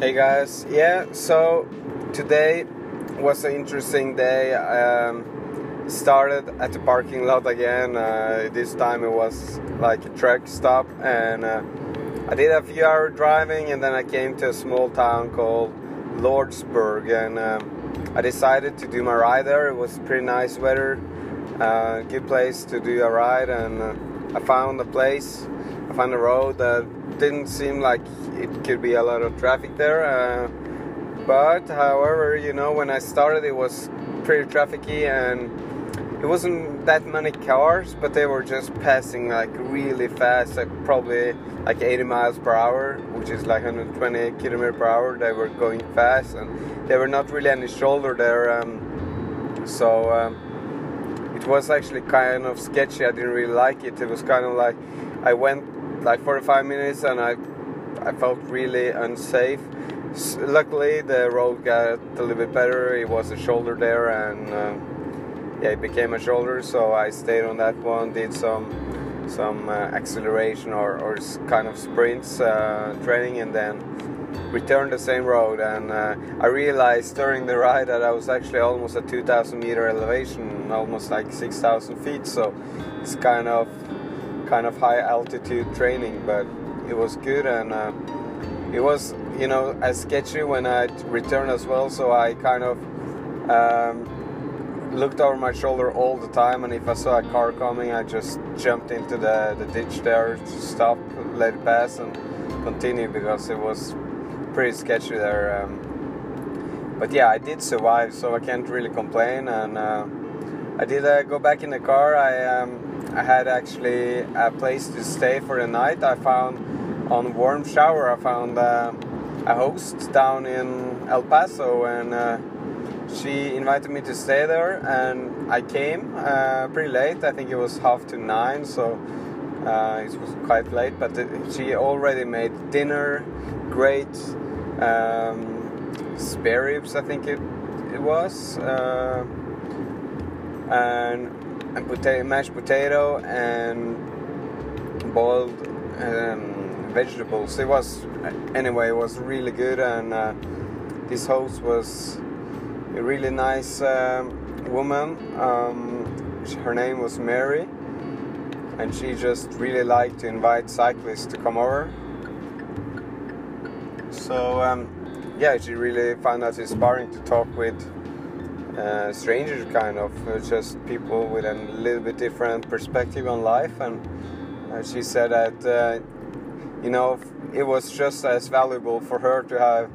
[0.00, 1.68] Hey guys, yeah, so
[2.12, 2.62] today
[3.18, 4.54] was an interesting day.
[4.54, 5.24] Um,
[5.88, 7.96] started at the parking lot again.
[7.96, 11.64] Uh, this time it was like a truck stop, and uh,
[12.28, 15.74] I did a few hour driving, and then I came to a small town called
[16.18, 19.66] Lordsburg, and um, I decided to do my ride there.
[19.66, 21.00] It was pretty nice weather,
[21.58, 25.44] uh, good place to do a ride, and uh, I found a place.
[25.90, 26.86] I found a road that
[27.18, 28.00] didn't seem like
[28.36, 30.04] it could be a lot of traffic there.
[30.04, 30.48] Uh,
[31.26, 33.90] but however, you know, when I started, it was
[34.24, 35.50] pretty trafficy and
[36.22, 41.32] it wasn't that many cars, but they were just passing like really fast, like probably
[41.64, 45.18] like 80 miles per hour, which is like 120 kilometers per hour.
[45.18, 48.60] They were going fast and there were not really any shoulder there.
[48.60, 53.04] Um, so um, it was actually kind of sketchy.
[53.04, 54.00] I didn't really like it.
[54.00, 54.76] It was kind of like
[55.22, 57.36] I went like 45 minutes and I
[58.00, 59.60] I felt really unsafe.
[60.38, 62.96] Luckily, the road got a little bit better.
[62.96, 64.74] It was a shoulder there, and uh,
[65.62, 66.62] yeah, it became a shoulder.
[66.62, 68.64] So I stayed on that one, did some
[69.28, 71.16] some uh, acceleration or, or
[71.48, 73.78] kind of sprints uh, training, and then
[74.50, 75.60] returned the same road.
[75.60, 79.86] And uh, I realized during the ride that I was actually almost at 2,000 meter
[79.86, 82.26] elevation, almost like 6,000 feet.
[82.26, 82.54] So
[83.02, 83.68] it's kind of
[84.48, 86.46] kind of high altitude training, but
[86.88, 87.92] it was good and uh,
[88.72, 91.90] it was you know as sketchy when I returned as well.
[91.90, 92.78] So I kind of
[93.50, 97.92] um, looked over my shoulder all the time, and if I saw a car coming,
[97.92, 100.98] I just jumped into the, the ditch there to stop,
[101.34, 102.14] let it pass, and
[102.64, 103.94] continue because it was
[104.54, 105.62] pretty sketchy there.
[105.62, 109.48] Um, but yeah, I did survive, so I can't really complain.
[109.48, 110.06] And uh,
[110.78, 112.16] I did uh, go back in the car.
[112.16, 112.87] I um,
[113.18, 116.04] I had actually a place to stay for the night.
[116.04, 118.12] I found on Warm Shower.
[118.12, 118.92] I found uh,
[119.44, 122.38] a host down in El Paso, and uh,
[123.12, 124.78] she invited me to stay there.
[124.86, 127.24] And I came uh, pretty late.
[127.24, 128.94] I think it was half to nine, so
[129.66, 130.96] uh, it was quite late.
[131.00, 131.16] But
[131.52, 133.24] she already made dinner,
[133.68, 134.14] great
[134.80, 136.94] um, spare ribs.
[136.94, 137.40] I think it
[137.92, 138.58] it was.
[138.58, 139.26] Uh,
[140.70, 141.37] and
[141.74, 143.96] and potato, mashed potato and
[145.12, 145.66] boiled
[145.98, 147.58] um, vegetables.
[147.58, 148.04] It was
[148.54, 148.88] anyway.
[148.88, 150.34] It was really good, and uh,
[151.08, 152.16] this host was
[152.96, 155.16] a really nice um, woman.
[155.38, 157.68] Um, her name was Mary,
[158.78, 161.90] and she just really liked to invite cyclists to come over.
[164.10, 164.88] So um,
[165.38, 167.76] yeah, she really found that inspiring to talk with
[168.78, 173.80] uh, strangers, kind of uh, just people with a little bit different perspective on life.
[173.80, 174.00] And
[174.72, 175.98] uh, she said that uh,
[176.82, 177.18] you know
[177.52, 179.90] it was just as valuable for her to have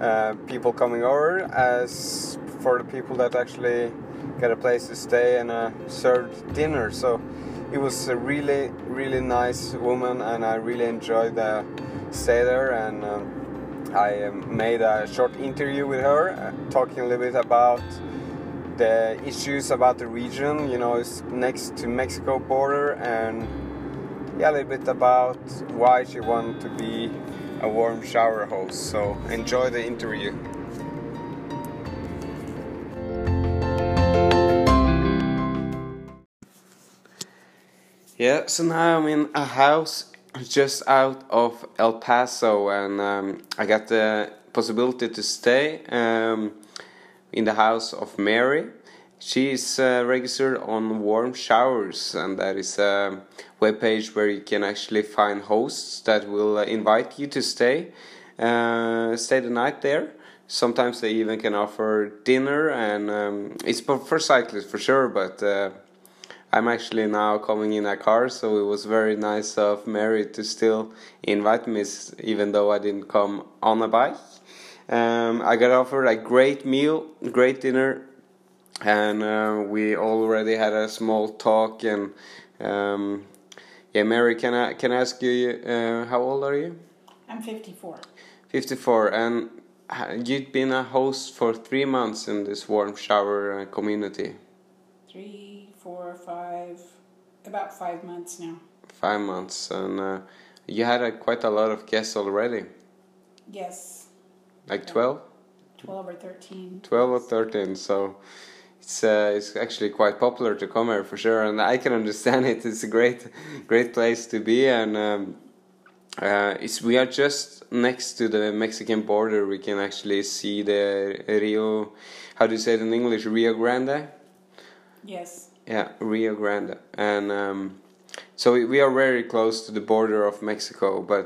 [0.00, 3.90] uh, people coming over as for the people that actually
[4.38, 5.50] get a place to stay and
[5.90, 6.90] served dinner.
[6.90, 7.20] So
[7.72, 11.64] it was a really, really nice woman, and I really enjoyed the
[12.10, 12.72] stay there.
[12.72, 17.82] And um, I made a short interview with her, talking a little bit about
[18.80, 20.70] the issues about the region.
[20.70, 23.46] You know, it's next to Mexico border, and
[24.40, 25.36] yeah, a little bit about
[25.72, 27.10] why she wanted to be
[27.60, 28.90] a warm shower host.
[28.90, 30.32] So enjoy the interview.
[38.16, 40.10] Yeah, so now I'm in a house
[40.48, 46.52] just out of El Paso, and um, I got the possibility to stay um,
[47.32, 48.66] in the house of Mary.
[49.18, 53.20] She is uh, registered on Warm Showers, and that is a
[53.60, 57.92] webpage where you can actually find hosts that will uh, invite you to stay,
[58.38, 60.12] uh, stay the night there.
[60.48, 65.42] Sometimes they even can offer dinner, and um, it's for, cyclists for sure, but.
[65.42, 65.70] Uh,
[66.52, 70.42] I'm actually now coming in a car, so it was very nice of Mary to
[70.42, 70.92] still
[71.22, 71.84] invite me,
[72.24, 74.16] even though I didn't come on a bike.
[74.90, 78.02] Um, I got offered a great meal, great dinner,
[78.80, 81.84] and uh, we already had a small talk.
[81.84, 82.10] And
[82.58, 83.24] um,
[83.94, 86.76] yeah, Mary, can I can I ask you uh, how old are you?
[87.28, 88.00] I'm 54.
[88.48, 89.48] Fifty four, and
[90.26, 94.34] you've been a host for three months in this warm shower uh, community.
[95.08, 96.80] Three, four, five,
[97.46, 98.56] about five months now.
[98.88, 100.18] Five months, and uh,
[100.66, 102.64] you had uh, quite a lot of guests already.
[103.48, 104.06] Yes,
[104.70, 105.20] Like 12?
[105.78, 106.80] 12 or 13.
[106.84, 108.16] 12 or 13, so
[108.80, 112.46] it's uh, it's actually quite popular to come here for sure, and I can understand
[112.46, 112.64] it.
[112.64, 113.26] It's a great
[113.66, 115.36] great place to be, and um,
[116.18, 119.46] Uh, it's we are just next to the Mexican border.
[119.46, 121.92] We can actually see the Rio.
[122.34, 123.24] How do you say it in English?
[123.26, 124.08] Rio Grande.
[125.04, 125.48] Yes.
[125.66, 127.80] Yeah, Rio Grande, and um,
[128.36, 131.00] so we, we are very close to the border of Mexico.
[131.00, 131.24] But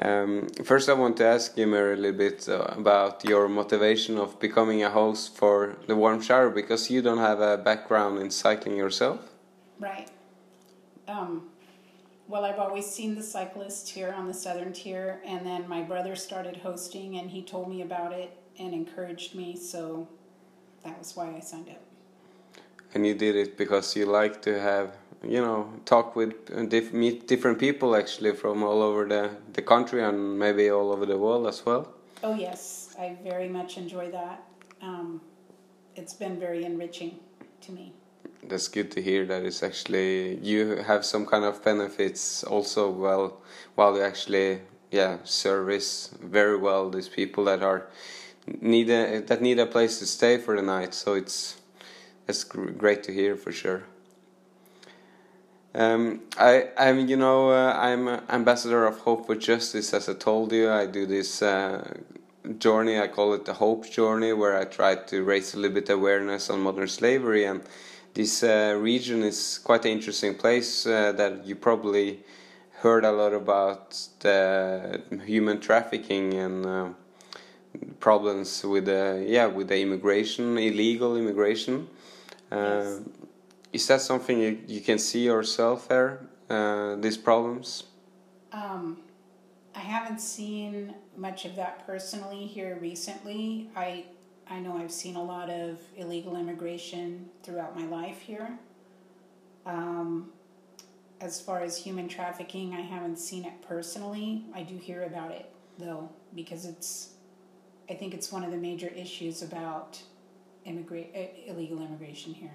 [0.00, 4.18] um, first, I want to ask you, Mary, a little bit uh, about your motivation
[4.18, 8.30] of becoming a host for the Warm Shower because you don't have a background in
[8.30, 9.20] cycling yourself.
[9.78, 10.08] Right.
[11.06, 11.50] Um,
[12.26, 16.16] well, I've always seen the cyclists here on the southern tier, and then my brother
[16.16, 20.08] started hosting, and he told me about it and encouraged me, so
[20.84, 21.82] that was why I signed up.
[22.94, 24.96] And you did it because you like to have,
[25.26, 29.62] you know, talk with uh, diff meet different people actually from all over the the
[29.62, 31.88] country and maybe all over the world as well.
[32.22, 34.44] Oh yes, I very much enjoy that.
[34.80, 35.20] Um,
[35.96, 37.18] it's been very enriching
[37.62, 37.94] to me
[38.48, 43.40] that's good to hear that it's actually you have some kind of benefits also well
[43.74, 44.60] while you actually
[44.90, 47.88] yeah service very well these people that are
[48.60, 51.56] need a that need a place to stay for the night so it's
[52.28, 53.84] it's great to hear for sure
[55.74, 59.92] um, I, I'm, you know, uh, I'm ambassador of Hope for Justice.
[59.92, 61.96] As I told you, I do this uh,
[62.58, 62.98] journey.
[62.98, 66.50] I call it the Hope Journey, where I try to raise a little bit awareness
[66.50, 67.62] on modern slavery and
[68.14, 72.20] this uh, region is quite an interesting place uh, that you probably
[72.78, 76.88] heard a lot about the human trafficking and uh,
[77.98, 81.88] problems with the yeah with the immigration illegal immigration
[82.52, 83.00] uh, yes.
[83.74, 87.84] Is that something you, you can see yourself there uh, these problems
[88.52, 88.98] um,
[89.74, 94.04] I haven't seen much of that personally here recently I
[94.48, 98.58] I know I've seen a lot of illegal immigration throughout my life here.
[99.64, 100.30] Um,
[101.20, 104.44] as far as human trafficking, I haven't seen it personally.
[104.54, 107.10] I do hear about it though, because it's,
[107.88, 110.00] I think it's one of the major issues about
[110.64, 112.52] immigrate uh, illegal immigration here.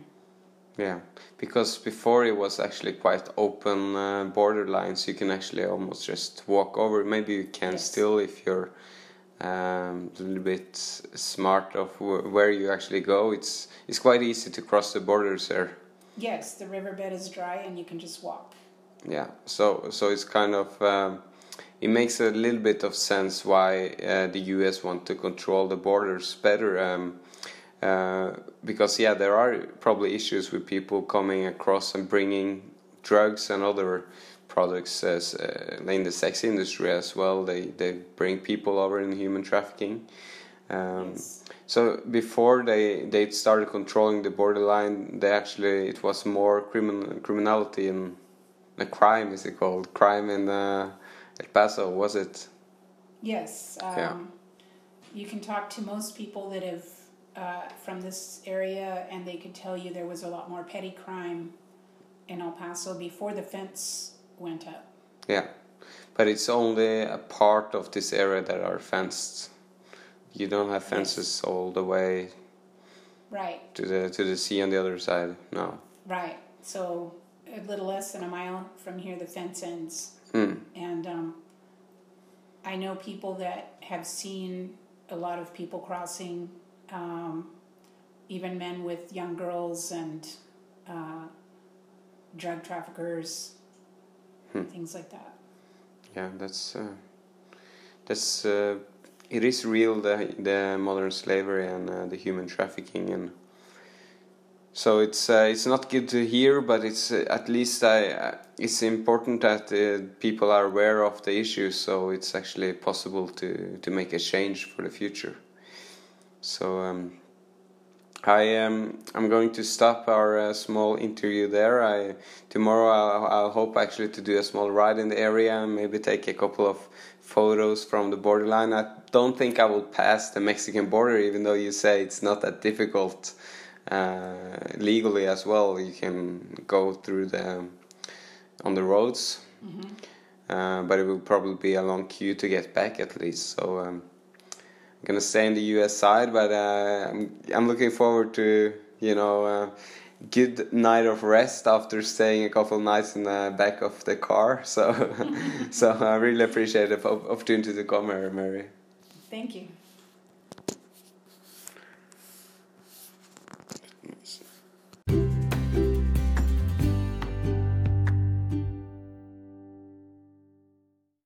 [0.77, 0.99] Yeah,
[1.37, 5.07] because before it was actually quite open uh, border lines.
[5.07, 7.03] You can actually almost just walk over.
[7.03, 7.83] Maybe you can yes.
[7.83, 8.71] still if you're
[9.41, 13.31] um, a little bit smart of where you actually go.
[13.31, 15.77] It's it's quite easy to cross the borders there.
[16.17, 18.53] Yes, the riverbed is dry and you can just walk.
[19.07, 21.19] Yeah, so so it's kind of um,
[21.81, 24.83] it makes a little bit of sense why uh, the U.S.
[24.83, 26.77] want to control the borders better.
[26.79, 27.19] Um,
[27.81, 28.31] uh,
[28.65, 32.61] because yeah, there are probably issues with people coming across and bringing
[33.03, 34.05] drugs and other
[34.47, 37.43] products as uh, in the sex industry as well.
[37.45, 40.07] They they bring people over in human trafficking.
[40.69, 41.43] Um, yes.
[41.67, 47.87] So before they they started controlling the borderline, they actually it was more criminal criminality
[47.87, 48.17] and
[48.77, 50.91] a crime is it called crime in uh,
[51.39, 52.47] El Paso was it?
[53.21, 53.77] Yes.
[53.81, 54.17] Um, yeah.
[55.13, 56.85] You can talk to most people that have
[57.39, 60.91] uh, from this area, and they could tell you there was a lot more petty
[60.91, 61.53] crime
[62.27, 64.85] in El Paso before the fence went up.
[65.27, 65.47] Yeah,
[66.15, 69.49] but it's only a part of this area that are fenced.
[70.33, 71.43] You don't have fences yes.
[71.43, 72.29] all the way.
[73.31, 73.73] Right.
[73.75, 75.35] To the to the sea on the other side.
[75.51, 75.79] No.
[76.05, 76.37] Right.
[76.61, 77.13] So
[77.47, 80.11] a little less than a mile from here, the fence ends.
[80.33, 80.59] Mm.
[80.75, 81.35] And um,
[82.65, 84.75] I know people that have seen
[85.09, 86.49] a lot of people crossing,
[86.91, 87.49] um,
[88.29, 90.27] even men with young girls and
[90.87, 91.25] uh,
[92.37, 93.53] drug traffickers
[94.53, 94.63] hmm.
[94.63, 95.33] things like that.
[96.15, 96.87] Yeah, that's uh,
[98.05, 98.77] that's uh,
[99.29, 103.31] it is real the the modern slavery and uh, the human trafficking and
[104.73, 108.35] so it's uh, it's not good to hear, but it's uh, at least I uh,
[108.57, 113.91] it's important that people are aware of the issues, so it's actually possible to to
[113.91, 115.35] make a change for the future.
[116.41, 116.79] So.
[116.79, 117.19] Um,
[118.23, 118.99] I am.
[119.15, 121.81] I'm going to stop our uh, small interview there.
[121.81, 122.15] I
[122.49, 125.99] tomorrow I'll, I'll, hope actually to do a small ride in the area and maybe
[125.99, 126.77] take a couple of
[127.21, 128.73] photos from the borderline.
[128.73, 132.41] I don't think I will pass the Mexican border, even though you say it's not
[132.41, 133.33] that difficult
[133.89, 134.33] uh,
[134.77, 135.79] legally as well.
[135.79, 137.65] You can go through the
[138.65, 140.53] on the roads, mm-hmm.
[140.53, 143.55] uh, but it will probably be a long queue to get back at least.
[143.55, 143.79] So.
[143.79, 144.08] Um,
[145.05, 145.95] gonna stay in the U.S.
[145.95, 149.69] side, but uh, I'm I'm looking forward to you know uh,
[150.31, 154.61] good night of rest after staying a couple nights in the back of the car.
[154.65, 154.83] So
[155.71, 158.65] so I really appreciate the opportunity to come here, Mary.
[159.29, 159.67] Thank you.